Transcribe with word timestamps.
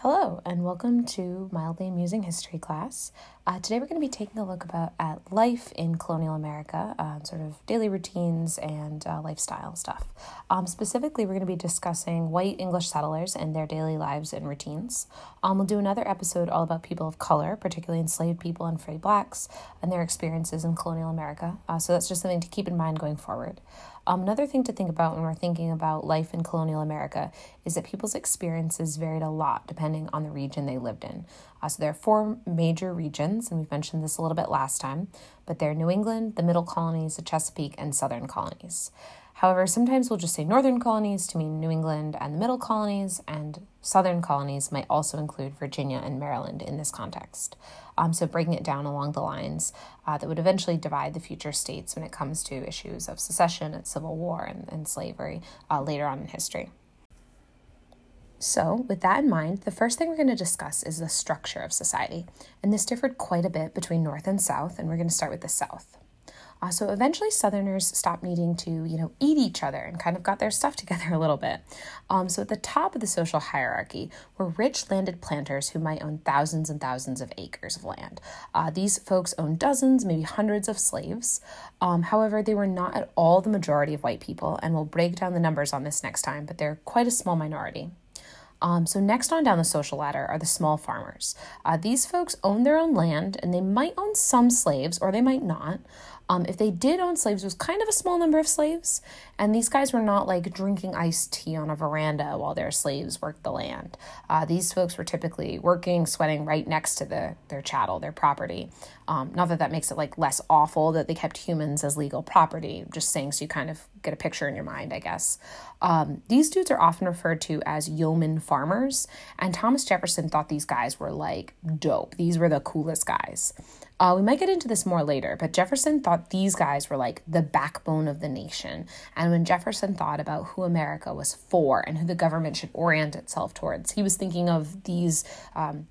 Hello, 0.00 0.42
and 0.44 0.62
welcome 0.62 1.06
to 1.06 1.48
Mildly 1.50 1.88
Amusing 1.88 2.24
History 2.24 2.58
class. 2.58 3.12
Uh, 3.46 3.58
today 3.60 3.78
we're 3.78 3.86
going 3.86 3.98
to 3.98 4.06
be 4.06 4.10
taking 4.10 4.38
a 4.38 4.44
look 4.44 4.62
about 4.62 4.92
at 5.00 5.32
life 5.32 5.72
in 5.72 5.96
colonial 5.96 6.34
America, 6.34 6.94
uh, 6.98 7.22
sort 7.22 7.40
of 7.40 7.64
daily 7.64 7.88
routines 7.88 8.58
and 8.58 9.06
uh, 9.06 9.22
lifestyle 9.22 9.74
stuff. 9.74 10.06
Um, 10.50 10.66
specifically, 10.66 11.24
we're 11.24 11.32
going 11.32 11.40
to 11.40 11.46
be 11.46 11.56
discussing 11.56 12.30
white 12.30 12.60
English 12.60 12.90
settlers 12.90 13.34
and 13.34 13.56
their 13.56 13.66
daily 13.66 13.96
lives 13.96 14.34
and 14.34 14.46
routines. 14.46 15.06
Um, 15.42 15.56
we'll 15.56 15.66
do 15.66 15.78
another 15.78 16.06
episode 16.06 16.50
all 16.50 16.64
about 16.64 16.82
people 16.82 17.08
of 17.08 17.18
color, 17.18 17.56
particularly 17.56 18.00
enslaved 18.00 18.38
people 18.38 18.66
and 18.66 18.78
free 18.78 18.98
blacks, 18.98 19.48
and 19.80 19.90
their 19.90 20.02
experiences 20.02 20.62
in 20.62 20.76
colonial 20.76 21.08
America. 21.08 21.56
Uh, 21.70 21.78
so 21.78 21.94
that's 21.94 22.06
just 22.06 22.20
something 22.20 22.40
to 22.40 22.48
keep 22.48 22.68
in 22.68 22.76
mind 22.76 23.00
going 23.00 23.16
forward. 23.16 23.62
Um, 24.08 24.22
another 24.22 24.46
thing 24.46 24.62
to 24.64 24.72
think 24.72 24.88
about 24.88 25.14
when 25.14 25.22
we're 25.22 25.34
thinking 25.34 25.72
about 25.72 26.06
life 26.06 26.32
in 26.32 26.44
colonial 26.44 26.80
America 26.80 27.32
is 27.64 27.74
that 27.74 27.84
people's 27.84 28.14
experiences 28.14 28.96
varied 28.96 29.22
a 29.22 29.30
lot 29.30 29.66
depending 29.66 30.08
on 30.12 30.22
the 30.22 30.30
region 30.30 30.64
they 30.64 30.78
lived 30.78 31.02
in. 31.02 31.24
Uh, 31.60 31.68
so 31.68 31.80
there 31.80 31.90
are 31.90 31.94
four 31.94 32.38
major 32.46 32.94
regions, 32.94 33.50
and 33.50 33.58
we've 33.58 33.70
mentioned 33.70 34.04
this 34.04 34.16
a 34.16 34.22
little 34.22 34.36
bit 34.36 34.48
last 34.48 34.80
time, 34.80 35.08
but 35.44 35.58
they're 35.58 35.74
New 35.74 35.90
England, 35.90 36.36
the 36.36 36.42
Middle 36.42 36.62
Colonies, 36.62 37.16
the 37.16 37.22
Chesapeake, 37.22 37.74
and 37.78 37.94
Southern 37.94 38.28
Colonies. 38.28 38.92
However, 39.40 39.66
sometimes 39.66 40.08
we'll 40.08 40.18
just 40.18 40.34
say 40.34 40.44
northern 40.44 40.80
colonies 40.80 41.26
to 41.26 41.36
mean 41.36 41.60
New 41.60 41.70
England 41.70 42.16
and 42.18 42.34
the 42.34 42.38
middle 42.38 42.56
colonies, 42.56 43.20
and 43.28 43.66
southern 43.82 44.22
colonies 44.22 44.72
might 44.72 44.86
also 44.88 45.18
include 45.18 45.58
Virginia 45.58 46.00
and 46.02 46.18
Maryland 46.18 46.62
in 46.62 46.78
this 46.78 46.90
context. 46.90 47.54
Um, 47.98 48.14
so, 48.14 48.26
breaking 48.26 48.54
it 48.54 48.64
down 48.64 48.86
along 48.86 49.12
the 49.12 49.20
lines 49.20 49.74
uh, 50.06 50.16
that 50.16 50.26
would 50.26 50.38
eventually 50.38 50.78
divide 50.78 51.12
the 51.12 51.20
future 51.20 51.52
states 51.52 51.94
when 51.94 52.02
it 52.02 52.12
comes 52.12 52.42
to 52.44 52.66
issues 52.66 53.10
of 53.10 53.20
secession 53.20 53.74
and 53.74 53.86
civil 53.86 54.16
war 54.16 54.42
and, 54.42 54.70
and 54.72 54.88
slavery 54.88 55.42
uh, 55.70 55.82
later 55.82 56.06
on 56.06 56.20
in 56.20 56.28
history. 56.28 56.70
So, 58.38 58.86
with 58.88 59.02
that 59.02 59.18
in 59.18 59.28
mind, 59.28 59.62
the 59.62 59.70
first 59.70 59.98
thing 59.98 60.08
we're 60.08 60.16
going 60.16 60.28
to 60.28 60.34
discuss 60.34 60.82
is 60.82 60.98
the 60.98 61.10
structure 61.10 61.60
of 61.60 61.74
society. 61.74 62.24
And 62.62 62.72
this 62.72 62.86
differed 62.86 63.18
quite 63.18 63.44
a 63.44 63.50
bit 63.50 63.74
between 63.74 64.02
North 64.02 64.26
and 64.26 64.40
South, 64.40 64.78
and 64.78 64.88
we're 64.88 64.96
going 64.96 65.08
to 65.08 65.14
start 65.14 65.32
with 65.32 65.42
the 65.42 65.48
South. 65.48 65.98
Uh, 66.62 66.70
so 66.70 66.90
eventually, 66.90 67.30
Southerners 67.30 67.86
stopped 67.86 68.22
needing 68.22 68.56
to, 68.56 68.70
you 68.70 68.96
know, 68.96 69.12
eat 69.20 69.38
each 69.38 69.62
other 69.62 69.78
and 69.78 69.98
kind 69.98 70.16
of 70.16 70.22
got 70.22 70.38
their 70.38 70.50
stuff 70.50 70.76
together 70.76 71.12
a 71.12 71.18
little 71.18 71.36
bit. 71.36 71.60
Um, 72.08 72.28
so 72.28 72.42
at 72.42 72.48
the 72.48 72.56
top 72.56 72.94
of 72.94 73.00
the 73.00 73.06
social 73.06 73.40
hierarchy 73.40 74.10
were 74.38 74.48
rich 74.48 74.90
landed 74.90 75.20
planters 75.20 75.70
who 75.70 75.78
might 75.78 76.02
own 76.02 76.18
thousands 76.18 76.70
and 76.70 76.80
thousands 76.80 77.20
of 77.20 77.32
acres 77.36 77.76
of 77.76 77.84
land. 77.84 78.20
Uh, 78.54 78.70
these 78.70 78.98
folks 78.98 79.34
owned 79.38 79.58
dozens, 79.58 80.04
maybe 80.04 80.22
hundreds 80.22 80.68
of 80.68 80.78
slaves. 80.78 81.40
Um, 81.80 82.04
however, 82.04 82.42
they 82.42 82.54
were 82.54 82.66
not 82.66 82.96
at 82.96 83.10
all 83.14 83.40
the 83.40 83.50
majority 83.50 83.94
of 83.94 84.02
white 84.02 84.20
people, 84.20 84.58
and 84.62 84.74
we'll 84.74 84.84
break 84.84 85.16
down 85.16 85.34
the 85.34 85.40
numbers 85.40 85.72
on 85.72 85.84
this 85.84 86.02
next 86.02 86.22
time, 86.22 86.46
but 86.46 86.58
they're 86.58 86.80
quite 86.84 87.06
a 87.06 87.10
small 87.10 87.36
minority. 87.36 87.90
Um, 88.62 88.86
so, 88.86 89.00
next 89.00 89.32
on 89.32 89.44
down 89.44 89.58
the 89.58 89.64
social 89.64 89.98
ladder 89.98 90.24
are 90.26 90.38
the 90.38 90.46
small 90.46 90.76
farmers. 90.76 91.34
Uh, 91.64 91.76
these 91.76 92.06
folks 92.06 92.36
own 92.42 92.62
their 92.62 92.78
own 92.78 92.94
land 92.94 93.36
and 93.42 93.52
they 93.52 93.60
might 93.60 93.94
own 93.98 94.14
some 94.14 94.50
slaves 94.50 94.98
or 94.98 95.12
they 95.12 95.20
might 95.20 95.42
not. 95.42 95.80
Um, 96.28 96.44
if 96.46 96.56
they 96.56 96.70
did 96.70 96.98
own 96.98 97.16
slaves, 97.16 97.44
it 97.44 97.46
was 97.46 97.54
kind 97.54 97.80
of 97.80 97.88
a 97.88 97.92
small 97.92 98.18
number 98.18 98.38
of 98.38 98.48
slaves, 98.48 99.00
and 99.38 99.54
these 99.54 99.68
guys 99.68 99.92
were 99.92 100.02
not 100.02 100.26
like 100.26 100.52
drinking 100.52 100.94
iced 100.94 101.32
tea 101.32 101.54
on 101.56 101.70
a 101.70 101.76
veranda 101.76 102.36
while 102.36 102.54
their 102.54 102.72
slaves 102.72 103.22
worked 103.22 103.44
the 103.44 103.52
land. 103.52 103.96
Uh, 104.28 104.44
these 104.44 104.72
folks 104.72 104.98
were 104.98 105.04
typically 105.04 105.58
working, 105.58 106.04
sweating 106.04 106.44
right 106.44 106.66
next 106.66 106.96
to 106.96 107.04
the, 107.04 107.36
their 107.48 107.62
chattel, 107.62 108.00
their 108.00 108.12
property. 108.12 108.70
Um, 109.06 109.30
not 109.34 109.48
that 109.50 109.60
that 109.60 109.70
makes 109.70 109.92
it 109.92 109.96
like 109.96 110.18
less 110.18 110.40
awful 110.50 110.90
that 110.92 111.06
they 111.06 111.14
kept 111.14 111.38
humans 111.38 111.84
as 111.84 111.96
legal 111.96 112.24
property, 112.24 112.84
just 112.92 113.10
saying 113.10 113.32
so 113.32 113.44
you 113.44 113.48
kind 113.48 113.70
of 113.70 113.86
get 114.02 114.12
a 114.12 114.16
picture 114.16 114.48
in 114.48 114.56
your 114.56 114.64
mind, 114.64 114.92
I 114.92 114.98
guess. 114.98 115.38
Um, 115.80 116.22
these 116.28 116.50
dudes 116.50 116.70
are 116.70 116.80
often 116.80 117.06
referred 117.06 117.40
to 117.42 117.62
as 117.64 117.88
yeoman 117.88 118.40
farmers, 118.40 119.06
and 119.38 119.54
Thomas 119.54 119.84
Jefferson 119.84 120.28
thought 120.28 120.48
these 120.48 120.64
guys 120.64 120.98
were 120.98 121.12
like 121.12 121.54
dope. 121.78 122.16
These 122.16 122.38
were 122.38 122.48
the 122.48 122.60
coolest 122.60 123.06
guys. 123.06 123.52
Uh, 123.98 124.12
we 124.14 124.22
might 124.22 124.38
get 124.38 124.50
into 124.50 124.68
this 124.68 124.84
more 124.84 125.02
later, 125.02 125.36
but 125.40 125.54
Jefferson 125.54 126.00
thought 126.00 126.28
these 126.28 126.54
guys 126.54 126.90
were 126.90 126.98
like 126.98 127.22
the 127.26 127.40
backbone 127.40 128.08
of 128.08 128.20
the 128.20 128.28
nation. 128.28 128.86
And 129.16 129.30
when 129.30 129.46
Jefferson 129.46 129.94
thought 129.94 130.20
about 130.20 130.48
who 130.48 130.64
America 130.64 131.14
was 131.14 131.34
for 131.34 131.80
and 131.86 131.96
who 131.98 132.06
the 132.06 132.14
government 132.14 132.56
should 132.56 132.70
orient 132.74 133.16
itself 133.16 133.54
towards, 133.54 133.92
he 133.92 134.02
was 134.02 134.16
thinking 134.16 134.50
of 134.50 134.84
these 134.84 135.24
um, 135.54 135.86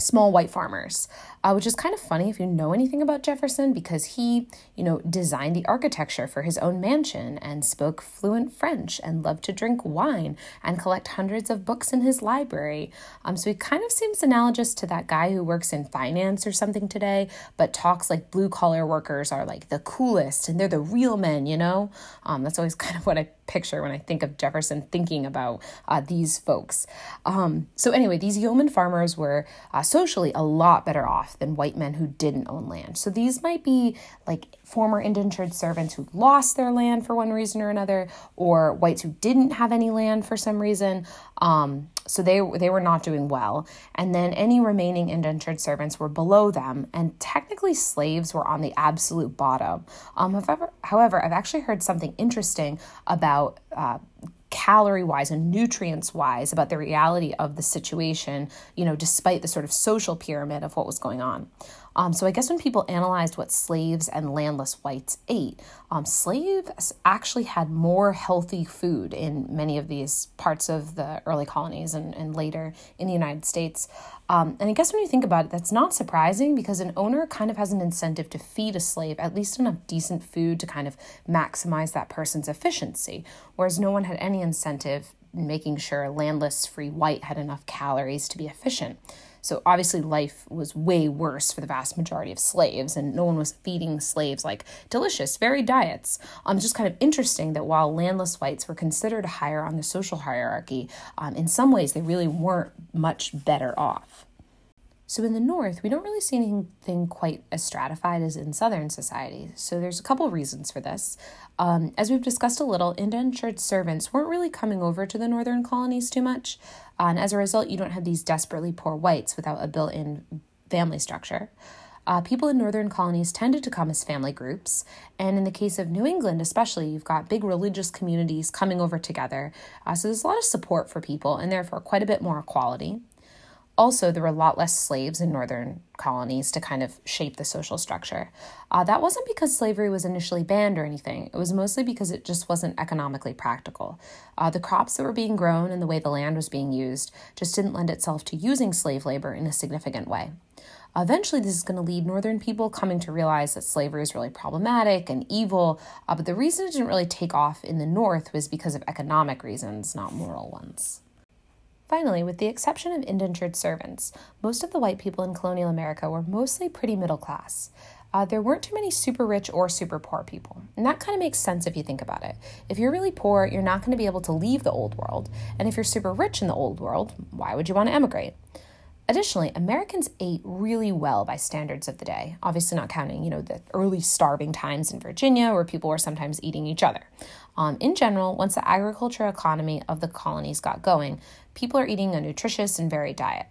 small 0.00 0.30
white 0.30 0.50
farmers, 0.50 1.08
uh, 1.42 1.52
which 1.52 1.66
is 1.66 1.74
kind 1.74 1.92
of 1.92 2.00
funny 2.00 2.30
if 2.30 2.38
you 2.38 2.46
know 2.46 2.72
anything 2.72 3.02
about 3.02 3.22
Jefferson 3.22 3.72
because 3.72 4.16
he, 4.16 4.46
you 4.76 4.84
know, 4.84 5.00
designed 5.00 5.56
the 5.56 5.66
architecture 5.66 6.28
for 6.28 6.42
his 6.42 6.56
own 6.58 6.80
mansion 6.80 7.36
and 7.38 7.64
spoke 7.64 8.00
fluent 8.00 8.52
French 8.52 9.00
and 9.02 9.24
loved 9.24 9.42
to 9.44 9.52
drink 9.52 9.84
wine 9.84 10.36
and 10.62 10.78
collect 10.78 11.08
hundreds 11.08 11.50
of 11.50 11.64
books 11.64 11.92
in 11.92 12.02
his 12.02 12.22
library. 12.22 12.92
Um, 13.24 13.36
so 13.36 13.50
he 13.50 13.54
kind 13.54 13.84
of 13.84 13.90
seems 13.90 14.22
analogous 14.22 14.72
to 14.74 14.86
that 14.86 15.08
guy 15.08 15.32
who 15.32 15.42
works 15.42 15.72
in 15.72 15.84
finance 15.84 16.46
or 16.46 16.52
something 16.52 16.88
today, 16.88 17.28
but 17.56 17.72
talks 17.72 18.08
like 18.08 18.30
blue 18.30 18.48
collar 18.48 18.86
workers 18.86 19.32
are 19.32 19.44
like 19.44 19.68
the 19.68 19.80
coolest 19.80 20.48
and 20.48 20.60
they're 20.60 20.68
the 20.68 20.78
real 20.78 21.16
men, 21.16 21.46
you 21.46 21.56
know? 21.56 21.90
Um, 22.22 22.44
that's 22.44 22.58
always 22.58 22.74
kind 22.76 22.96
of 22.96 23.04
what 23.04 23.18
I 23.18 23.28
picture 23.48 23.82
when 23.82 23.90
I 23.90 23.98
think 23.98 24.22
of 24.22 24.36
Jefferson 24.36 24.82
thinking 24.92 25.26
about 25.26 25.60
uh, 25.88 26.00
these 26.00 26.38
folks. 26.38 26.86
Um, 27.26 27.66
so, 27.74 27.90
anyway, 27.90 28.18
these 28.18 28.38
yeoman 28.38 28.68
farmers 28.68 29.16
were 29.16 29.46
uh, 29.72 29.82
socially 29.88 30.32
a 30.34 30.42
lot 30.42 30.84
better 30.84 31.06
off 31.06 31.38
than 31.38 31.56
white 31.56 31.76
men 31.76 31.94
who 31.94 32.06
didn't 32.06 32.48
own 32.48 32.68
land. 32.68 32.98
So, 32.98 33.10
these 33.10 33.42
might 33.42 33.64
be 33.64 33.96
like 34.26 34.46
former 34.64 35.00
indentured 35.00 35.54
servants 35.54 35.94
who 35.94 36.06
lost 36.12 36.56
their 36.56 36.70
land 36.70 37.06
for 37.06 37.14
one 37.14 37.32
reason 37.32 37.62
or 37.62 37.70
another, 37.70 38.08
or 38.36 38.72
whites 38.74 39.02
who 39.02 39.14
didn't 39.20 39.50
have 39.52 39.72
any 39.72 39.90
land 39.90 40.26
for 40.26 40.36
some 40.36 40.60
reason. 40.60 41.06
Um, 41.40 41.88
so 42.06 42.22
they 42.22 42.40
they 42.58 42.70
were 42.70 42.80
not 42.80 43.02
doing 43.02 43.28
well, 43.28 43.66
and 43.94 44.14
then 44.14 44.32
any 44.32 44.60
remaining 44.60 45.08
indentured 45.10 45.60
servants 45.60 46.00
were 46.00 46.08
below 46.08 46.50
them, 46.50 46.86
and 46.92 47.18
technically 47.20 47.74
slaves 47.74 48.32
were 48.34 48.46
on 48.46 48.60
the 48.60 48.72
absolute 48.76 49.36
bottom. 49.36 49.84
Um, 50.16 50.34
however, 50.34 50.70
however, 50.84 51.24
I've 51.24 51.32
actually 51.32 51.60
heard 51.60 51.82
something 51.82 52.14
interesting 52.18 52.78
about. 53.06 53.60
Uh, 53.74 53.98
calorie 54.50 55.04
wise 55.04 55.30
and 55.30 55.50
nutrients 55.50 56.14
wise 56.14 56.52
about 56.52 56.70
the 56.70 56.78
reality 56.78 57.34
of 57.38 57.56
the 57.56 57.62
situation, 57.62 58.48
you 58.76 58.84
know, 58.84 58.96
despite 58.96 59.42
the 59.42 59.48
sort 59.48 59.64
of 59.64 59.72
social 59.72 60.16
pyramid 60.16 60.62
of 60.62 60.76
what 60.76 60.86
was 60.86 60.98
going 60.98 61.20
on. 61.20 61.48
Um, 61.98 62.12
so 62.12 62.28
I 62.28 62.30
guess 62.30 62.48
when 62.48 62.60
people 62.60 62.84
analyzed 62.88 63.36
what 63.36 63.50
slaves 63.50 64.08
and 64.08 64.32
landless 64.32 64.74
whites 64.84 65.18
ate, 65.26 65.58
um, 65.90 66.06
slaves 66.06 66.94
actually 67.04 67.42
had 67.42 67.70
more 67.70 68.12
healthy 68.12 68.64
food 68.64 69.12
in 69.12 69.48
many 69.50 69.78
of 69.78 69.88
these 69.88 70.28
parts 70.36 70.70
of 70.70 70.94
the 70.94 71.20
early 71.26 71.44
colonies 71.44 71.94
and, 71.94 72.14
and 72.14 72.36
later 72.36 72.72
in 73.00 73.08
the 73.08 73.12
United 73.12 73.44
States. 73.44 73.88
Um, 74.28 74.56
and 74.60 74.70
I 74.70 74.74
guess 74.74 74.92
when 74.92 75.02
you 75.02 75.08
think 75.08 75.24
about 75.24 75.46
it, 75.46 75.50
that's 75.50 75.72
not 75.72 75.92
surprising 75.92 76.54
because 76.54 76.78
an 76.78 76.92
owner 76.96 77.26
kind 77.26 77.50
of 77.50 77.56
has 77.56 77.72
an 77.72 77.80
incentive 77.80 78.30
to 78.30 78.38
feed 78.38 78.76
a 78.76 78.80
slave 78.80 79.18
at 79.18 79.34
least 79.34 79.58
enough 79.58 79.76
decent 79.88 80.22
food 80.22 80.60
to 80.60 80.66
kind 80.68 80.86
of 80.86 80.96
maximize 81.28 81.94
that 81.94 82.08
person's 82.08 82.46
efficiency, 82.46 83.24
whereas 83.56 83.80
no 83.80 83.90
one 83.90 84.04
had 84.04 84.18
any 84.20 84.40
incentive 84.40 85.14
making 85.34 85.78
sure 85.78 86.04
a 86.04 86.10
landless 86.10 86.64
free 86.64 86.90
white 86.90 87.24
had 87.24 87.38
enough 87.38 87.66
calories 87.66 88.28
to 88.28 88.38
be 88.38 88.46
efficient. 88.46 89.00
So 89.48 89.62
obviously, 89.64 90.02
life 90.02 90.44
was 90.50 90.76
way 90.76 91.08
worse 91.08 91.52
for 91.52 91.62
the 91.62 91.66
vast 91.66 91.96
majority 91.96 92.30
of 92.30 92.38
slaves, 92.38 92.98
and 92.98 93.16
no 93.16 93.24
one 93.24 93.38
was 93.38 93.52
feeding 93.52 93.98
slaves 93.98 94.44
like 94.44 94.66
delicious, 94.90 95.38
varied 95.38 95.64
diets. 95.64 96.18
Um, 96.44 96.58
it's 96.58 96.66
just 96.66 96.74
kind 96.74 96.86
of 96.86 96.98
interesting 97.00 97.54
that 97.54 97.64
while 97.64 97.90
landless 97.94 98.42
whites 98.42 98.68
were 98.68 98.74
considered 98.74 99.24
higher 99.24 99.62
on 99.62 99.78
the 99.78 99.82
social 99.82 100.18
hierarchy, 100.18 100.90
um, 101.16 101.34
in 101.34 101.48
some 101.48 101.72
ways 101.72 101.94
they 101.94 102.02
really 102.02 102.28
weren't 102.28 102.72
much 102.92 103.30
better 103.42 103.72
off. 103.80 104.26
So 105.10 105.24
in 105.24 105.32
the 105.32 105.40
North, 105.40 105.82
we 105.82 105.88
don't 105.88 106.04
really 106.04 106.20
see 106.20 106.36
anything 106.36 107.06
quite 107.06 107.42
as 107.50 107.64
stratified 107.64 108.20
as 108.20 108.36
in 108.36 108.52
Southern 108.52 108.90
society. 108.90 109.52
So 109.54 109.80
there's 109.80 109.98
a 109.98 110.02
couple 110.02 110.30
reasons 110.30 110.70
for 110.70 110.80
this. 110.80 111.16
Um, 111.58 111.94
as 111.96 112.10
we've 112.10 112.20
discussed 112.20 112.60
a 112.60 112.64
little, 112.64 112.92
indentured 112.92 113.58
servants 113.58 114.12
weren't 114.12 114.28
really 114.28 114.50
coming 114.50 114.82
over 114.82 115.06
to 115.06 115.16
the 115.16 115.26
Northern 115.26 115.62
colonies 115.62 116.10
too 116.10 116.20
much. 116.20 116.58
Uh, 117.00 117.04
and 117.04 117.18
as 117.18 117.32
a 117.32 117.38
result, 117.38 117.68
you 117.68 117.78
don't 117.78 117.92
have 117.92 118.04
these 118.04 118.22
desperately 118.22 118.70
poor 118.70 118.94
whites 118.94 119.34
without 119.34 119.64
a 119.64 119.66
built 119.66 119.94
in 119.94 120.26
family 120.68 120.98
structure. 120.98 121.48
Uh, 122.06 122.20
people 122.20 122.48
in 122.48 122.58
northern 122.58 122.90
colonies 122.90 123.32
tended 123.32 123.64
to 123.64 123.70
come 123.70 123.88
as 123.88 124.04
family 124.04 124.32
groups, 124.32 124.84
and 125.18 125.38
in 125.38 125.44
the 125.44 125.50
case 125.50 125.78
of 125.78 125.88
New 125.88 126.04
England, 126.04 126.42
especially, 126.42 126.88
you've 126.88 127.04
got 127.04 127.30
big 127.30 127.44
religious 127.44 127.90
communities 127.90 128.50
coming 128.50 128.80
over 128.80 128.98
together. 128.98 129.52
Uh, 129.86 129.94
so 129.94 130.08
there's 130.08 130.24
a 130.24 130.26
lot 130.26 130.38
of 130.38 130.44
support 130.44 130.90
for 130.90 131.00
people, 131.00 131.36
and 131.36 131.50
therefore 131.50 131.80
quite 131.80 132.02
a 132.02 132.06
bit 132.06 132.20
more 132.20 132.38
equality. 132.38 133.00
Also, 133.78 134.10
there 134.10 134.24
were 134.24 134.28
a 134.28 134.32
lot 134.32 134.58
less 134.58 134.76
slaves 134.76 135.20
in 135.20 135.30
northern 135.30 135.80
colonies 135.96 136.50
to 136.50 136.60
kind 136.60 136.82
of 136.82 136.98
shape 137.04 137.36
the 137.36 137.44
social 137.44 137.78
structure. 137.78 138.32
Uh, 138.72 138.82
that 138.82 139.00
wasn't 139.00 139.24
because 139.24 139.56
slavery 139.56 139.88
was 139.88 140.04
initially 140.04 140.42
banned 140.42 140.76
or 140.76 140.84
anything, 140.84 141.30
it 141.32 141.36
was 141.36 141.52
mostly 141.52 141.84
because 141.84 142.10
it 142.10 142.24
just 142.24 142.48
wasn't 142.48 142.78
economically 142.78 143.32
practical. 143.32 144.00
Uh, 144.36 144.50
the 144.50 144.58
crops 144.58 144.96
that 144.96 145.04
were 145.04 145.12
being 145.12 145.36
grown 145.36 145.70
and 145.70 145.80
the 145.80 145.86
way 145.86 146.00
the 146.00 146.08
land 146.08 146.34
was 146.34 146.48
being 146.48 146.72
used 146.72 147.12
just 147.36 147.54
didn't 147.54 147.72
lend 147.72 147.88
itself 147.88 148.24
to 148.24 148.34
using 148.34 148.72
slave 148.72 149.06
labor 149.06 149.32
in 149.32 149.46
a 149.46 149.52
significant 149.52 150.08
way. 150.08 150.32
Eventually, 150.96 151.40
this 151.40 151.54
is 151.54 151.62
going 151.62 151.76
to 151.76 151.82
lead 151.82 152.04
Northern 152.04 152.40
people 152.40 152.70
coming 152.70 152.98
to 152.98 153.12
realize 153.12 153.54
that 153.54 153.62
slavery 153.62 154.02
is 154.02 154.12
really 154.12 154.30
problematic 154.30 155.08
and 155.08 155.24
evil, 155.28 155.80
uh, 156.08 156.16
but 156.16 156.26
the 156.26 156.34
reason 156.34 156.66
it 156.66 156.72
didn't 156.72 156.88
really 156.88 157.06
take 157.06 157.32
off 157.32 157.62
in 157.64 157.78
the 157.78 157.86
North 157.86 158.32
was 158.32 158.48
because 158.48 158.74
of 158.74 158.82
economic 158.88 159.44
reasons, 159.44 159.94
not 159.94 160.12
moral 160.12 160.50
ones. 160.50 161.02
Finally, 161.88 162.22
with 162.22 162.36
the 162.36 162.46
exception 162.46 162.92
of 162.92 163.02
indentured 163.04 163.56
servants, 163.56 164.12
most 164.42 164.62
of 164.62 164.72
the 164.72 164.78
white 164.78 164.98
people 164.98 165.24
in 165.24 165.32
colonial 165.32 165.70
America 165.70 166.10
were 166.10 166.20
mostly 166.20 166.68
pretty 166.68 166.94
middle 166.94 167.16
class. 167.16 167.70
Uh, 168.12 168.26
there 168.26 168.42
weren't 168.42 168.62
too 168.62 168.74
many 168.74 168.90
super 168.90 169.26
rich 169.26 169.50
or 169.52 169.70
super 169.70 169.98
poor 169.98 170.22
people. 170.22 170.62
And 170.76 170.84
that 170.84 171.00
kind 171.00 171.14
of 171.14 171.20
makes 171.20 171.38
sense 171.38 171.66
if 171.66 171.78
you 171.78 171.82
think 171.82 172.02
about 172.02 172.22
it. 172.22 172.36
If 172.68 172.78
you're 172.78 172.92
really 172.92 173.10
poor, 173.10 173.46
you're 173.46 173.62
not 173.62 173.80
going 173.80 173.92
to 173.92 173.96
be 173.96 174.06
able 174.06 174.20
to 174.22 174.32
leave 174.32 174.64
the 174.64 174.70
old 174.70 174.96
world. 174.96 175.30
And 175.58 175.66
if 175.66 175.76
you're 175.76 175.84
super 175.84 176.12
rich 176.12 176.42
in 176.42 176.48
the 176.48 176.54
old 176.54 176.78
world, 176.78 177.14
why 177.30 177.54
would 177.54 177.70
you 177.70 177.74
want 177.74 177.88
to 177.88 177.94
emigrate? 177.94 178.34
Additionally, 179.10 179.50
Americans 179.54 180.10
ate 180.20 180.42
really 180.44 180.92
well 180.92 181.24
by 181.24 181.36
standards 181.36 181.88
of 181.88 181.96
the 181.96 182.04
day, 182.04 182.36
obviously 182.42 182.76
not 182.76 182.90
counting, 182.90 183.24
you 183.24 183.30
know, 183.30 183.40
the 183.40 183.62
early 183.72 184.00
starving 184.00 184.52
times 184.52 184.92
in 184.92 185.00
Virginia 185.00 185.54
where 185.54 185.64
people 185.64 185.88
were 185.88 185.96
sometimes 185.96 186.38
eating 186.42 186.66
each 186.66 186.82
other. 186.82 187.04
Um, 187.58 187.76
in 187.80 187.96
general, 187.96 188.36
once 188.36 188.54
the 188.54 188.66
agriculture 188.66 189.26
economy 189.26 189.82
of 189.88 190.00
the 190.00 190.06
colonies 190.06 190.60
got 190.60 190.80
going, 190.80 191.20
people 191.54 191.80
are 191.80 191.86
eating 191.86 192.14
a 192.14 192.20
nutritious 192.20 192.78
and 192.78 192.88
varied 192.88 193.16
diet. 193.16 193.46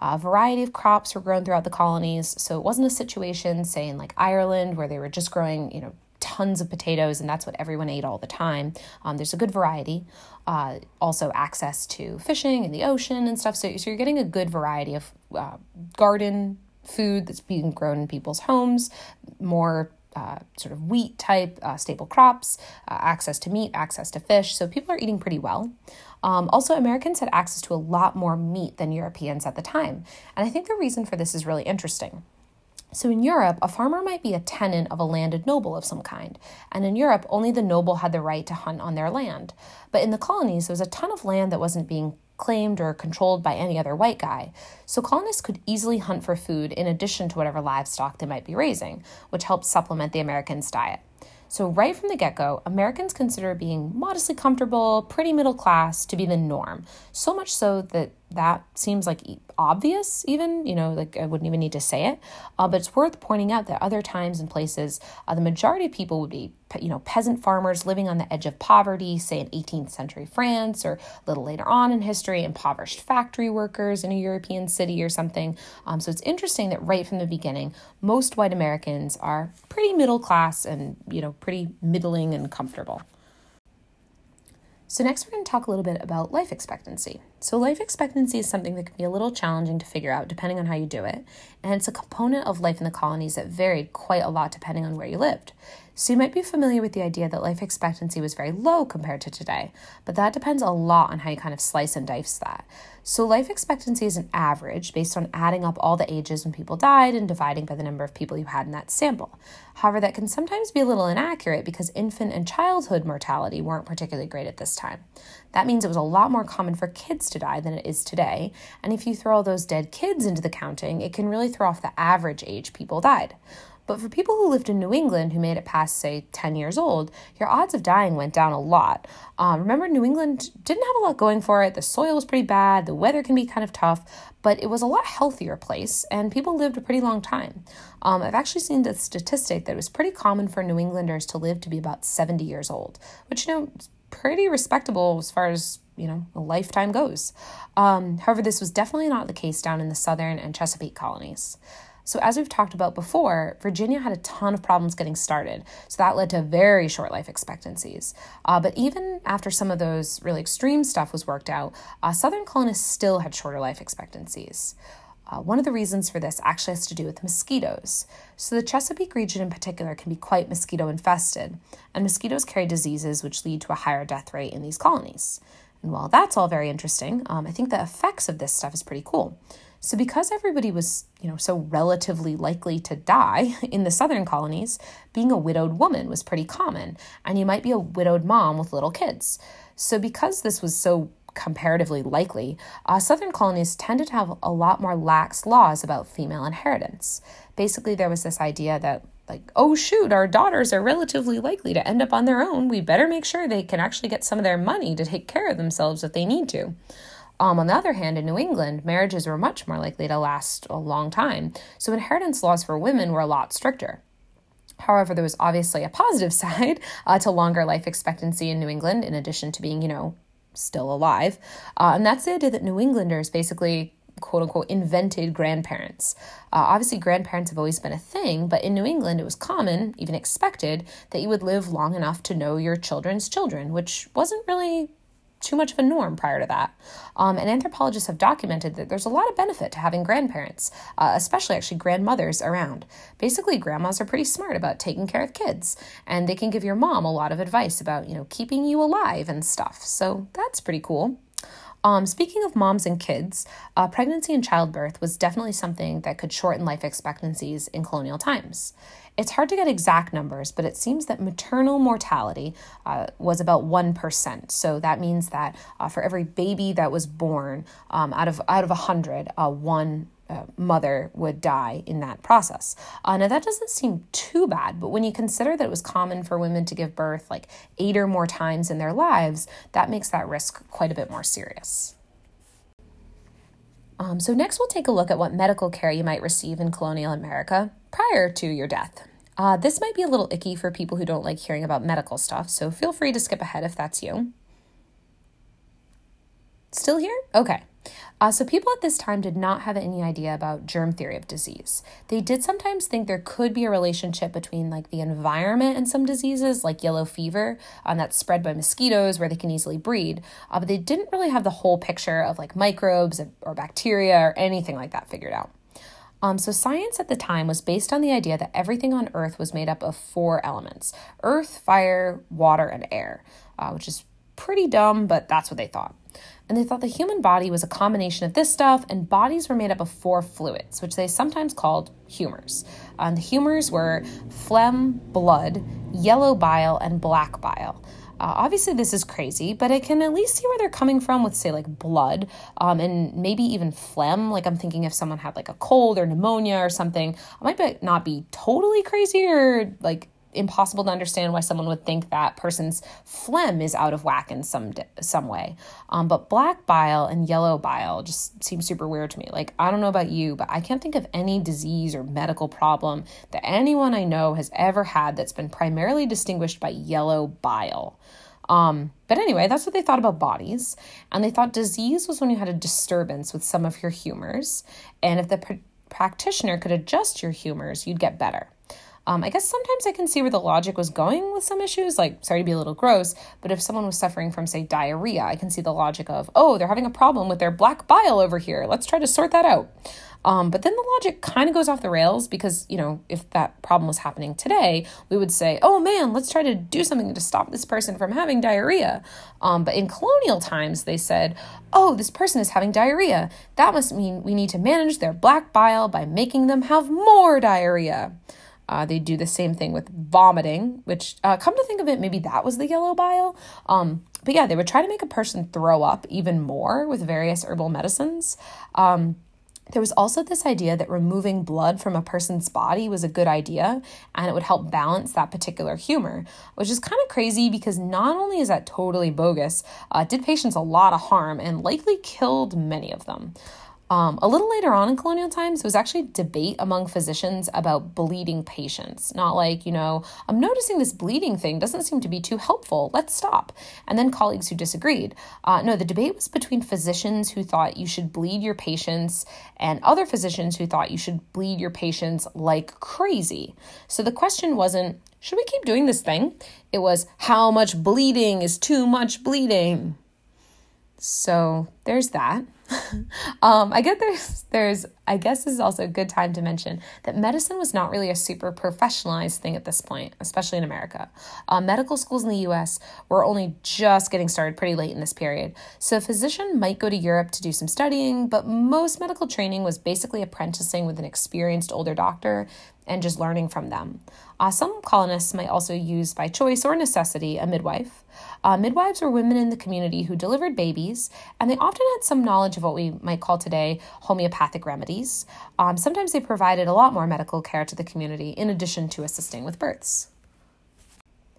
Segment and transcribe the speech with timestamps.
[0.00, 3.88] A variety of crops were grown throughout the colonies, so it wasn't a situation, say,
[3.88, 7.46] in like Ireland, where they were just growing, you know, tons of potatoes and that's
[7.46, 8.72] what everyone ate all the time.
[9.04, 10.04] Um, there's a good variety.
[10.48, 13.54] Uh, also, access to fishing in the ocean and stuff.
[13.54, 15.58] So, so you're getting a good variety of uh,
[15.96, 18.90] garden food that's being grown in people's homes,
[19.38, 22.58] more uh, sort of wheat type uh, staple crops,
[22.88, 24.54] uh, access to meat, access to fish.
[24.54, 25.72] So people are eating pretty well.
[26.22, 30.04] Um, also, Americans had access to a lot more meat than Europeans at the time.
[30.34, 32.22] And I think the reason for this is really interesting.
[32.94, 36.00] So, in Europe, a farmer might be a tenant of a landed noble of some
[36.00, 36.38] kind,
[36.70, 39.52] and in Europe, only the noble had the right to hunt on their land.
[39.90, 42.94] But in the colonies, there was a ton of land that wasn't being claimed or
[42.94, 44.52] controlled by any other white guy,
[44.86, 48.54] so colonists could easily hunt for food in addition to whatever livestock they might be
[48.54, 51.00] raising, which helped supplement the Americans' diet.
[51.48, 56.16] So, right from the get go, Americans consider being modestly comfortable, pretty middle class to
[56.16, 56.84] be the norm.
[57.12, 59.20] So much so that that seems like
[59.56, 62.18] obvious, even, you know, like I wouldn't even need to say it.
[62.58, 64.98] Uh, but it's worth pointing out that other times and places,
[65.28, 68.46] uh, the majority of people would be, you know, peasant farmers living on the edge
[68.46, 73.00] of poverty, say in 18th century France, or a little later on in history, impoverished
[73.00, 75.56] factory workers in a European city or something.
[75.86, 80.18] Um, so it's interesting that right from the beginning, most white Americans are pretty middle
[80.18, 83.02] class and, you know, pretty middling and comfortable.
[84.86, 87.20] So, next, we're going to talk a little bit about life expectancy.
[87.44, 90.58] So, life expectancy is something that can be a little challenging to figure out depending
[90.58, 91.26] on how you do it,
[91.62, 94.86] and it's a component of life in the colonies that varied quite a lot depending
[94.86, 95.52] on where you lived.
[95.94, 99.20] So, you might be familiar with the idea that life expectancy was very low compared
[99.20, 99.72] to today,
[100.06, 102.64] but that depends a lot on how you kind of slice and dice that.
[103.02, 106.78] So, life expectancy is an average based on adding up all the ages when people
[106.78, 109.38] died and dividing by the number of people you had in that sample.
[109.74, 114.28] However, that can sometimes be a little inaccurate because infant and childhood mortality weren't particularly
[114.28, 115.04] great at this time.
[115.54, 118.04] That means it was a lot more common for kids to die than it is
[118.04, 118.52] today,
[118.82, 121.68] and if you throw all those dead kids into the counting, it can really throw
[121.68, 123.36] off the average age people died.
[123.86, 126.78] But for people who lived in New England who made it past, say, 10 years
[126.78, 129.06] old, your odds of dying went down a lot.
[129.38, 131.74] Um, remember, New England didn't have a lot going for it.
[131.74, 134.80] The soil was pretty bad, the weather can be kind of tough, but it was
[134.80, 137.64] a lot healthier place, and people lived a pretty long time.
[138.02, 141.38] Um, I've actually seen the statistic that it was pretty common for New Englanders to
[141.38, 142.98] live to be about 70 years old,
[143.28, 143.72] which, you know,
[144.20, 147.32] pretty respectable as far as you know, a lifetime goes.
[147.76, 151.56] Um, however, this was definitely not the case down in the southern and Chesapeake colonies.
[152.06, 155.64] So, as we've talked about before, Virginia had a ton of problems getting started.
[155.88, 158.12] So, that led to very short life expectancies.
[158.44, 161.72] Uh, but even after some of those really extreme stuff was worked out,
[162.02, 164.74] uh, Southern colonists still had shorter life expectancies.
[165.30, 168.06] Uh, one of the reasons for this actually has to do with mosquitoes.
[168.36, 171.58] So, the Chesapeake region in particular can be quite mosquito infested,
[171.94, 175.40] and mosquitoes carry diseases which lead to a higher death rate in these colonies.
[175.82, 178.82] And while that's all very interesting, um, I think the effects of this stuff is
[178.82, 179.38] pretty cool.
[179.80, 184.78] So because everybody was, you know, so relatively likely to die in the southern colonies,
[185.12, 188.72] being a widowed woman was pretty common, and you might be a widowed mom with
[188.72, 189.38] little kids.
[189.76, 194.80] So because this was so comparatively likely, uh, southern colonies tended to have a lot
[194.80, 197.20] more lax laws about female inheritance.
[197.56, 201.86] Basically, there was this idea that like, oh shoot, our daughters are relatively likely to
[201.86, 202.68] end up on their own.
[202.68, 205.50] We better make sure they can actually get some of their money to take care
[205.50, 206.74] of themselves if they need to.
[207.40, 210.66] Um, on the other hand, in New England, marriages were much more likely to last
[210.70, 214.02] a long time, so inheritance laws for women were a lot stricter.
[214.80, 219.04] However, there was obviously a positive side uh, to longer life expectancy in New England,
[219.04, 220.14] in addition to being, you know,
[220.54, 221.38] still alive.
[221.76, 226.14] Uh, and that's the idea that New Englanders basically, quote unquote, invented grandparents.
[226.52, 229.94] Uh, obviously, grandparents have always been a thing, but in New England, it was common,
[229.98, 234.46] even expected, that you would live long enough to know your children's children, which wasn't
[234.46, 234.90] really
[235.44, 236.74] too much of a norm prior to that.
[237.16, 241.12] Um, and anthropologists have documented that there's a lot of benefit to having grandparents, uh,
[241.14, 242.86] especially actually grandmothers around.
[243.18, 246.74] Basically, grandmas are pretty smart about taking care of kids, and they can give your
[246.74, 249.82] mom a lot of advice about, you know, keeping you alive and stuff.
[249.82, 251.18] So that's pretty cool.
[251.84, 256.32] Um, speaking of moms and kids, uh, pregnancy and childbirth was definitely something that could
[256.32, 258.72] shorten life expectancies in colonial times.
[259.18, 262.54] It's hard to get exact numbers, but it seems that maternal mortality
[262.86, 264.50] uh, was about 1%.
[264.50, 268.64] So that means that uh, for every baby that was born, um, out of out
[268.64, 272.76] of 100, uh, one uh, mother would die in that process.
[273.04, 276.22] Uh, now, that doesn't seem too bad, but when you consider that it was common
[276.22, 280.08] for women to give birth like eight or more times in their lives, that makes
[280.10, 281.94] that risk quite a bit more serious.
[283.98, 286.72] Um, so, next, we'll take a look at what medical care you might receive in
[286.72, 289.06] colonial America prior to your death.
[289.36, 292.18] Uh, this might be a little icky for people who don't like hearing about medical
[292.18, 294.32] stuff, so feel free to skip ahead if that's you.
[296.72, 297.16] Still here?
[297.34, 297.62] Okay.
[298.20, 301.28] Uh, so, people at this time did not have any idea about germ theory of
[301.28, 301.82] disease.
[302.08, 306.06] They did sometimes think there could be a relationship between like the environment and some
[306.06, 310.22] diseases, like yellow fever, um, that's spread by mosquitoes where they can easily breed.
[310.50, 314.38] Uh, but they didn't really have the whole picture of like microbes or bacteria or
[314.38, 315.50] anything like that figured out.
[316.22, 319.38] Um, so, science at the time was based on the idea that everything on Earth
[319.38, 323.22] was made up of four elements earth, fire, water, and air,
[323.58, 325.94] uh, which is pretty dumb, but that's what they thought.
[326.48, 329.54] And they thought the human body was a combination of this stuff, and bodies were
[329.54, 332.64] made up of four fluids, which they sometimes called humors.
[332.98, 337.82] And the humors were phlegm, blood, yellow bile, and black bile.
[338.20, 341.24] Uh, obviously, this is crazy, but I can at least see where they're coming from
[341.24, 344.30] with, say, like blood um, and maybe even phlegm.
[344.30, 347.56] Like, I'm thinking if someone had like a cold or pneumonia or something, I might
[347.56, 352.36] be, not be totally crazy or like impossible to understand why someone would think that
[352.36, 355.56] person's phlegm is out of whack in some some way.
[355.88, 359.28] Um, but black bile and yellow bile just seem super weird to me.
[359.32, 362.48] Like I don't know about you, but I can't think of any disease or medical
[362.48, 367.98] problem that anyone I know has ever had that's been primarily distinguished by yellow bile.
[368.48, 370.76] Um, but anyway, that's what they thought about bodies.
[371.10, 374.64] And they thought disease was when you had a disturbance with some of your humors.
[375.02, 375.52] And if the pr-
[375.88, 378.48] practitioner could adjust your humors, you'd get better.
[379.06, 381.98] Um, I guess sometimes I can see where the logic was going with some issues,
[381.98, 385.22] like, sorry to be a little gross, but if someone was suffering from, say, diarrhea,
[385.22, 388.18] I can see the logic of, oh, they're having a problem with their black bile
[388.18, 388.64] over here.
[388.66, 389.70] Let's try to sort that out.
[390.24, 393.28] Um, but then the logic kind of goes off the rails because, you know, if
[393.30, 397.12] that problem was happening today, we would say, oh man, let's try to do something
[397.12, 399.02] to stop this person from having diarrhea.
[399.42, 401.36] Um, but in colonial times, they said,
[401.74, 403.28] oh, this person is having diarrhea.
[403.56, 407.38] That must mean we need to manage their black bile by making them have more
[407.38, 408.12] diarrhea.
[408.68, 412.00] Uh, they do the same thing with vomiting, which, uh, come to think of it,
[412.00, 413.36] maybe that was the yellow bile.
[413.66, 417.06] Um, but yeah, they would try to make a person throw up even more with
[417.06, 418.36] various herbal medicines.
[418.74, 419.16] Um,
[419.72, 423.26] there was also this idea that removing blood from a person's body was a good
[423.26, 423.80] idea
[424.14, 428.16] and it would help balance that particular humor, which is kind of crazy because not
[428.16, 432.56] only is that totally bogus, uh, did patients a lot of harm and likely killed
[432.56, 433.32] many of them.
[433.94, 438.42] Um, a little later on in colonial times, was actually debate among physicians about bleeding
[438.42, 439.14] patients.
[439.14, 442.90] Not like, you know, I'm noticing this bleeding thing doesn't seem to be too helpful.
[442.92, 443.52] Let's stop.
[443.86, 445.14] And then colleagues who disagreed.
[445.44, 449.26] Uh, no, the debate was between physicians who thought you should bleed your patients
[449.58, 453.54] and other physicians who thought you should bleed your patients like crazy.
[453.86, 456.34] So the question wasn't, should we keep doing this thing?
[456.72, 459.94] It was, how much bleeding is too much bleeding?
[460.98, 462.42] So there's that.
[463.42, 466.80] um, I get there's there's I guess this is also a good time to mention
[467.02, 471.10] that medicine was not really a super professionalized thing at this point, especially in America.
[471.48, 472.80] Uh, medical schools in the U.S.
[473.08, 476.88] were only just getting started pretty late in this period, so a physician might go
[476.88, 481.04] to Europe to do some studying, but most medical training was basically apprenticing with an
[481.04, 482.46] experienced older doctor
[482.86, 484.00] and just learning from them.
[484.38, 488.04] Uh, some colonists might also use by choice or necessity a midwife.
[488.42, 491.08] Uh, midwives were women in the community who delivered babies,
[491.40, 495.26] and they often had some knowledge of what we might call today homeopathic remedies.
[495.58, 499.04] Um, sometimes they provided a lot more medical care to the community in addition to
[499.04, 500.08] assisting with births.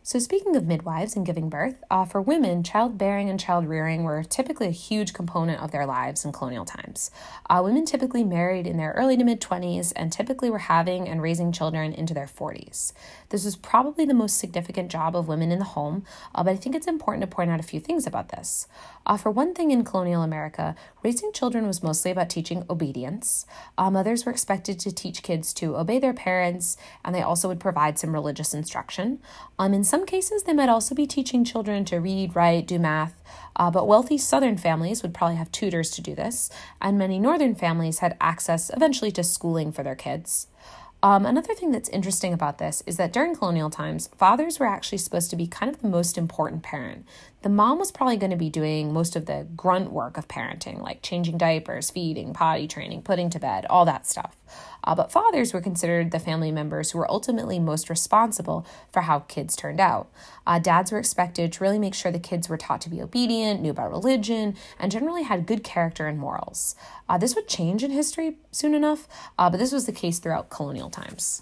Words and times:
So, 0.07 0.19
speaking 0.19 0.55
of 0.55 0.67
midwives 0.67 1.15
and 1.15 1.25
giving 1.25 1.49
birth, 1.49 1.83
uh, 1.89 2.05
for 2.05 2.21
women, 2.21 2.61
childbearing 2.61 3.27
and 3.27 3.39
child 3.39 3.65
rearing 3.67 4.03
were 4.03 4.21
typically 4.21 4.67
a 4.67 4.69
huge 4.69 5.13
component 5.13 5.59
of 5.63 5.71
their 5.71 5.87
lives 5.87 6.23
in 6.23 6.31
colonial 6.31 6.63
times. 6.63 7.09
Uh, 7.49 7.61
women 7.63 7.85
typically 7.85 8.23
married 8.23 8.67
in 8.67 8.77
their 8.77 8.91
early 8.91 9.17
to 9.17 9.23
mid 9.23 9.41
20s 9.41 9.91
and 9.95 10.11
typically 10.11 10.51
were 10.51 10.59
having 10.59 11.09
and 11.09 11.23
raising 11.23 11.51
children 11.51 11.91
into 11.91 12.13
their 12.13 12.27
40s. 12.27 12.93
This 13.29 13.45
was 13.45 13.55
probably 13.55 14.05
the 14.05 14.13
most 14.13 14.37
significant 14.37 14.91
job 14.91 15.15
of 15.15 15.27
women 15.27 15.51
in 15.51 15.57
the 15.57 15.65
home, 15.65 16.03
uh, 16.35 16.43
but 16.43 16.51
I 16.51 16.55
think 16.55 16.75
it's 16.75 16.85
important 16.85 17.21
to 17.21 17.35
point 17.35 17.49
out 17.49 17.59
a 17.59 17.63
few 17.63 17.79
things 17.79 18.05
about 18.05 18.29
this. 18.29 18.67
Uh, 19.07 19.17
for 19.17 19.31
one 19.31 19.55
thing, 19.55 19.71
in 19.71 19.83
colonial 19.83 20.21
America, 20.21 20.75
raising 21.03 21.31
children 21.31 21.65
was 21.65 21.83
mostly 21.83 22.11
about 22.11 22.29
teaching 22.29 22.63
obedience. 22.69 23.45
Uh, 23.77 23.89
mothers 23.89 24.25
were 24.25 24.31
expected 24.31 24.79
to 24.79 24.91
teach 24.91 25.23
kids 25.23 25.53
to 25.53 25.75
obey 25.75 25.97
their 25.97 26.13
parents, 26.13 26.77
and 27.03 27.13
they 27.15 27.21
also 27.21 27.47
would 27.47 27.59
provide 27.59 27.97
some 27.97 28.13
religious 28.13 28.53
instruction. 28.53 29.19
Um, 29.57 29.73
in 29.73 29.83
some 29.83 29.94
cases, 30.03 30.43
they 30.43 30.53
might 30.53 30.67
also 30.67 30.95
be 30.95 31.05
teaching 31.05 31.45
children 31.45 31.85
to 31.85 31.97
read, 31.97 32.35
write, 32.35 32.65
do 32.65 32.79
math, 32.79 33.21
uh, 33.55 33.69
but 33.69 33.87
wealthy 33.87 34.17
Southern 34.17 34.57
families 34.57 35.03
would 35.03 35.13
probably 35.13 35.35
have 35.35 35.51
tutors 35.51 35.91
to 35.91 36.01
do 36.01 36.15
this, 36.15 36.49
and 36.81 36.97
many 36.97 37.19
Northern 37.19 37.53
families 37.53 37.99
had 37.99 38.17
access 38.19 38.71
eventually 38.75 39.11
to 39.11 39.23
schooling 39.23 39.71
for 39.71 39.83
their 39.83 39.95
kids. 39.95 40.47
Um, 41.05 41.23
another 41.23 41.53
thing 41.53 41.71
that's 41.71 41.89
interesting 41.89 42.33
about 42.33 42.57
this 42.57 42.81
is 42.87 42.97
that 42.97 43.13
during 43.13 43.35
colonial 43.35 43.69
times, 43.69 44.09
fathers 44.17 44.59
were 44.59 44.65
actually 44.65 44.97
supposed 44.97 45.29
to 45.29 45.35
be 45.35 45.45
kind 45.45 45.71
of 45.71 45.79
the 45.79 45.87
most 45.87 46.17
important 46.17 46.63
parent. 46.63 47.05
The 47.43 47.49
mom 47.49 47.77
was 47.77 47.91
probably 47.91 48.17
going 48.17 48.31
to 48.31 48.35
be 48.35 48.49
doing 48.49 48.91
most 48.91 49.15
of 49.15 49.27
the 49.27 49.45
grunt 49.55 49.91
work 49.91 50.17
of 50.17 50.27
parenting, 50.27 50.81
like 50.81 51.03
changing 51.03 51.37
diapers, 51.37 51.91
feeding, 51.91 52.33
potty 52.33 52.67
training, 52.67 53.03
putting 53.03 53.29
to 53.29 53.39
bed, 53.39 53.67
all 53.69 53.85
that 53.85 54.07
stuff. 54.07 54.35
Uh, 54.85 54.95
but 54.95 55.11
fathers 55.11 55.53
were 55.53 55.59
considered 55.59 56.11
the 56.11 56.19
family 56.19 56.51
members 56.51 56.91
who 56.91 56.97
were 56.97 57.11
ultimately 57.11 57.59
most 57.59 57.89
responsible 57.89 58.65
for 58.93 59.01
how 59.01 59.19
kids 59.19 59.55
turned 59.55 59.79
out. 59.79 60.09
Uh, 60.47 60.59
dads 60.59 60.91
were 60.91 60.99
expected 60.99 61.51
to 61.51 61.63
really 61.63 61.79
make 61.79 61.95
sure 61.95 62.11
the 62.11 62.19
kids 62.19 62.47
were 62.47 62.57
taught 62.57 62.79
to 62.81 62.89
be 62.89 63.01
obedient, 63.01 63.61
knew 63.61 63.71
about 63.71 63.91
religion, 63.91 64.55
and 64.79 64.91
generally 64.91 65.23
had 65.23 65.47
good 65.47 65.63
character 65.63 66.07
and 66.07 66.19
morals. 66.19 66.75
Uh, 67.09 67.17
this 67.17 67.35
would 67.35 67.47
change 67.47 67.83
in 67.83 67.91
history 67.91 68.37
soon 68.51 68.73
enough, 68.73 69.07
uh, 69.37 69.49
but 69.49 69.57
this 69.57 69.71
was 69.71 69.85
the 69.85 69.91
case 69.91 70.19
throughout 70.19 70.49
colonial 70.49 70.89
times. 70.89 71.41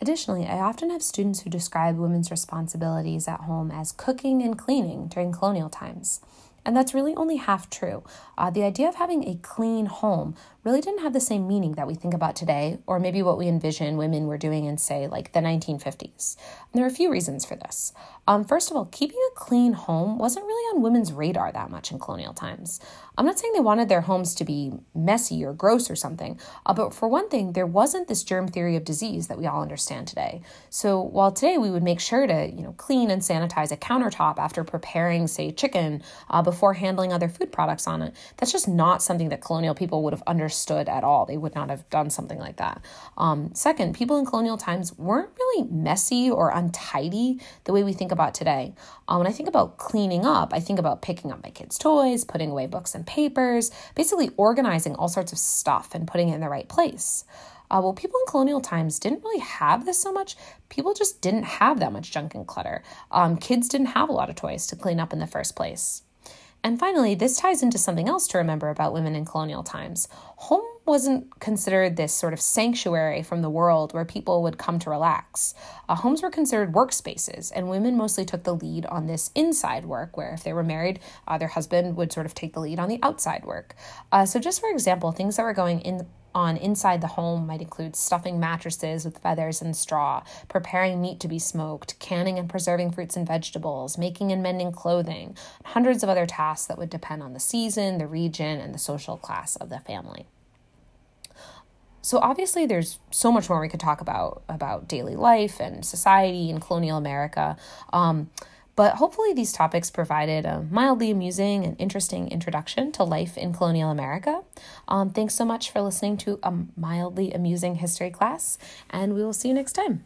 Additionally, 0.00 0.46
I 0.46 0.58
often 0.58 0.90
have 0.90 1.02
students 1.02 1.40
who 1.40 1.50
describe 1.50 1.96
women's 1.96 2.30
responsibilities 2.30 3.26
at 3.26 3.40
home 3.40 3.72
as 3.72 3.90
cooking 3.90 4.42
and 4.42 4.56
cleaning 4.56 5.08
during 5.08 5.32
colonial 5.32 5.68
times. 5.68 6.20
And 6.64 6.76
that's 6.76 6.94
really 6.94 7.14
only 7.14 7.36
half 7.36 7.70
true. 7.70 8.04
Uh, 8.36 8.50
the 8.50 8.62
idea 8.62 8.88
of 8.88 8.96
having 8.96 9.26
a 9.26 9.36
clean 9.36 9.86
home 9.86 10.34
really 10.64 10.80
didn't 10.80 11.02
have 11.02 11.12
the 11.12 11.20
same 11.20 11.48
meaning 11.48 11.72
that 11.72 11.86
we 11.86 11.94
think 11.94 12.12
about 12.12 12.36
today, 12.36 12.78
or 12.86 13.00
maybe 13.00 13.22
what 13.22 13.38
we 13.38 13.48
envision 13.48 13.96
women 13.96 14.26
were 14.26 14.36
doing 14.36 14.66
in, 14.66 14.76
say, 14.76 15.06
like 15.06 15.32
the 15.32 15.40
1950s. 15.40 16.36
And 16.36 16.78
there 16.78 16.84
are 16.84 16.88
a 16.88 16.94
few 16.94 17.10
reasons 17.10 17.44
for 17.44 17.56
this. 17.56 17.92
Um, 18.26 18.44
first 18.44 18.70
of 18.70 18.76
all, 18.76 18.84
keeping 18.86 19.18
a 19.32 19.34
clean 19.34 19.72
home 19.72 20.18
wasn't 20.18 20.44
really 20.44 20.76
on 20.76 20.82
women's 20.82 21.12
radar 21.12 21.50
that 21.52 21.70
much 21.70 21.90
in 21.90 21.98
colonial 21.98 22.34
times. 22.34 22.80
I'm 23.16 23.24
not 23.24 23.38
saying 23.38 23.54
they 23.54 23.60
wanted 23.60 23.88
their 23.88 24.02
homes 24.02 24.34
to 24.36 24.44
be 24.44 24.72
messy 24.94 25.44
or 25.44 25.54
gross 25.54 25.90
or 25.90 25.96
something, 25.96 26.38
uh, 26.66 26.74
but 26.74 26.92
for 26.92 27.08
one 27.08 27.28
thing, 27.30 27.52
there 27.52 27.66
wasn't 27.66 28.06
this 28.06 28.22
germ 28.22 28.46
theory 28.46 28.76
of 28.76 28.84
disease 28.84 29.28
that 29.28 29.38
we 29.38 29.46
all 29.46 29.62
understand 29.62 30.06
today. 30.06 30.42
So 30.68 31.00
while 31.00 31.32
today 31.32 31.56
we 31.56 31.70
would 31.70 31.82
make 31.82 32.00
sure 32.00 32.26
to, 32.26 32.46
you 32.46 32.62
know, 32.62 32.72
clean 32.72 33.10
and 33.10 33.22
sanitize 33.22 33.72
a 33.72 33.76
countertop 33.76 34.38
after 34.38 34.62
preparing, 34.62 35.26
say, 35.26 35.50
chicken 35.50 36.02
uh, 36.28 36.42
before 36.48 36.72
handling 36.72 37.12
other 37.12 37.28
food 37.28 37.52
products 37.52 37.86
on 37.86 38.00
it, 38.00 38.14
that's 38.38 38.52
just 38.52 38.66
not 38.66 39.02
something 39.02 39.28
that 39.28 39.42
colonial 39.42 39.74
people 39.74 40.02
would 40.02 40.14
have 40.14 40.22
understood 40.26 40.88
at 40.88 41.04
all. 41.04 41.26
They 41.26 41.36
would 41.36 41.54
not 41.54 41.68
have 41.68 41.88
done 41.90 42.08
something 42.08 42.38
like 42.38 42.56
that. 42.56 42.80
Um, 43.18 43.50
second, 43.54 43.94
people 43.94 44.16
in 44.16 44.24
colonial 44.24 44.56
times 44.56 44.96
weren't 44.96 45.28
really 45.38 45.68
messy 45.70 46.30
or 46.30 46.48
untidy 46.48 47.38
the 47.64 47.74
way 47.74 47.84
we 47.84 47.92
think 47.92 48.12
about 48.12 48.32
today. 48.32 48.72
Um, 49.08 49.18
when 49.18 49.26
I 49.26 49.32
think 49.32 49.50
about 49.50 49.76
cleaning 49.76 50.24
up, 50.24 50.54
I 50.54 50.60
think 50.60 50.78
about 50.78 51.02
picking 51.02 51.30
up 51.32 51.42
my 51.42 51.50
kids' 51.50 51.76
toys, 51.76 52.24
putting 52.24 52.50
away 52.50 52.66
books 52.66 52.94
and 52.94 53.06
papers, 53.06 53.70
basically 53.94 54.30
organizing 54.38 54.94
all 54.94 55.08
sorts 55.08 55.32
of 55.32 55.38
stuff 55.38 55.94
and 55.94 56.08
putting 56.08 56.30
it 56.30 56.34
in 56.34 56.40
the 56.40 56.48
right 56.48 56.68
place. 56.68 57.24
Uh, 57.70 57.80
well, 57.82 57.92
people 57.92 58.18
in 58.20 58.26
colonial 58.26 58.62
times 58.62 58.98
didn't 58.98 59.22
really 59.22 59.40
have 59.40 59.84
this 59.84 60.00
so 60.00 60.10
much. 60.10 60.36
People 60.70 60.94
just 60.94 61.20
didn't 61.20 61.42
have 61.42 61.80
that 61.80 61.92
much 61.92 62.10
junk 62.10 62.34
and 62.34 62.46
clutter. 62.46 62.82
Um, 63.10 63.36
kids 63.36 63.68
didn't 63.68 63.88
have 63.88 64.08
a 64.08 64.12
lot 64.12 64.30
of 64.30 64.36
toys 64.36 64.66
to 64.68 64.76
clean 64.76 64.98
up 64.98 65.12
in 65.12 65.18
the 65.18 65.26
first 65.26 65.54
place. 65.54 66.02
And 66.64 66.78
finally, 66.78 67.14
this 67.14 67.38
ties 67.38 67.62
into 67.62 67.78
something 67.78 68.08
else 68.08 68.26
to 68.28 68.38
remember 68.38 68.68
about 68.68 68.92
women 68.92 69.14
in 69.14 69.24
colonial 69.24 69.62
times. 69.62 70.08
Home 70.12 70.64
wasn't 70.84 71.38
considered 71.38 71.96
this 71.96 72.12
sort 72.12 72.32
of 72.32 72.40
sanctuary 72.40 73.22
from 73.22 73.42
the 73.42 73.50
world 73.50 73.92
where 73.92 74.04
people 74.04 74.42
would 74.42 74.58
come 74.58 74.78
to 74.80 74.90
relax. 74.90 75.54
Uh, 75.88 75.94
homes 75.94 76.22
were 76.22 76.30
considered 76.30 76.72
workspaces, 76.72 77.52
and 77.54 77.68
women 77.68 77.96
mostly 77.96 78.24
took 78.24 78.42
the 78.42 78.54
lead 78.54 78.86
on 78.86 79.06
this 79.06 79.30
inside 79.34 79.84
work, 79.84 80.16
where 80.16 80.32
if 80.32 80.42
they 80.42 80.52
were 80.52 80.64
married, 80.64 80.98
uh, 81.28 81.38
their 81.38 81.48
husband 81.48 81.96
would 81.96 82.12
sort 82.12 82.26
of 82.26 82.34
take 82.34 82.54
the 82.54 82.60
lead 82.60 82.78
on 82.78 82.88
the 82.88 82.98
outside 83.02 83.44
work. 83.44 83.74
Uh, 84.10 84.24
so, 84.26 84.40
just 84.40 84.60
for 84.60 84.70
example, 84.70 85.12
things 85.12 85.36
that 85.36 85.44
were 85.44 85.54
going 85.54 85.80
in 85.80 86.06
on 86.38 86.56
inside 86.56 87.00
the 87.00 87.08
home 87.08 87.48
might 87.48 87.60
include 87.60 87.96
stuffing 87.96 88.38
mattresses 88.38 89.04
with 89.04 89.18
feathers 89.18 89.60
and 89.60 89.76
straw, 89.76 90.22
preparing 90.48 91.02
meat 91.02 91.18
to 91.18 91.26
be 91.26 91.38
smoked, 91.38 91.98
canning 91.98 92.38
and 92.38 92.48
preserving 92.48 92.92
fruits 92.92 93.16
and 93.16 93.26
vegetables, 93.26 93.98
making 93.98 94.30
and 94.30 94.40
mending 94.40 94.70
clothing, 94.70 95.36
hundreds 95.64 96.04
of 96.04 96.08
other 96.08 96.26
tasks 96.26 96.66
that 96.68 96.78
would 96.78 96.90
depend 96.90 97.24
on 97.24 97.32
the 97.32 97.40
season, 97.40 97.98
the 97.98 98.06
region, 98.06 98.60
and 98.60 98.72
the 98.72 98.78
social 98.78 99.16
class 99.16 99.56
of 99.56 99.68
the 99.68 99.80
family. 99.80 100.26
So 102.02 102.18
obviously 102.18 102.64
there's 102.66 103.00
so 103.10 103.32
much 103.32 103.50
more 103.50 103.60
we 103.60 103.68
could 103.68 103.80
talk 103.80 104.00
about 104.00 104.42
about 104.48 104.88
daily 104.88 105.16
life 105.16 105.60
and 105.60 105.84
society 105.84 106.48
in 106.48 106.60
colonial 106.60 106.96
America. 106.96 107.56
Um, 107.92 108.30
but 108.78 108.94
hopefully, 108.94 109.32
these 109.32 109.52
topics 109.52 109.90
provided 109.90 110.46
a 110.46 110.64
mildly 110.70 111.10
amusing 111.10 111.64
and 111.64 111.74
interesting 111.80 112.30
introduction 112.30 112.92
to 112.92 113.02
life 113.02 113.36
in 113.36 113.52
colonial 113.52 113.90
America. 113.90 114.42
Um, 114.86 115.10
thanks 115.10 115.34
so 115.34 115.44
much 115.44 115.72
for 115.72 115.80
listening 115.80 116.16
to 116.18 116.38
a 116.44 116.54
mildly 116.76 117.32
amusing 117.32 117.74
history 117.74 118.10
class, 118.10 118.56
and 118.88 119.14
we 119.14 119.24
will 119.24 119.32
see 119.32 119.48
you 119.48 119.54
next 119.54 119.72
time. 119.72 120.04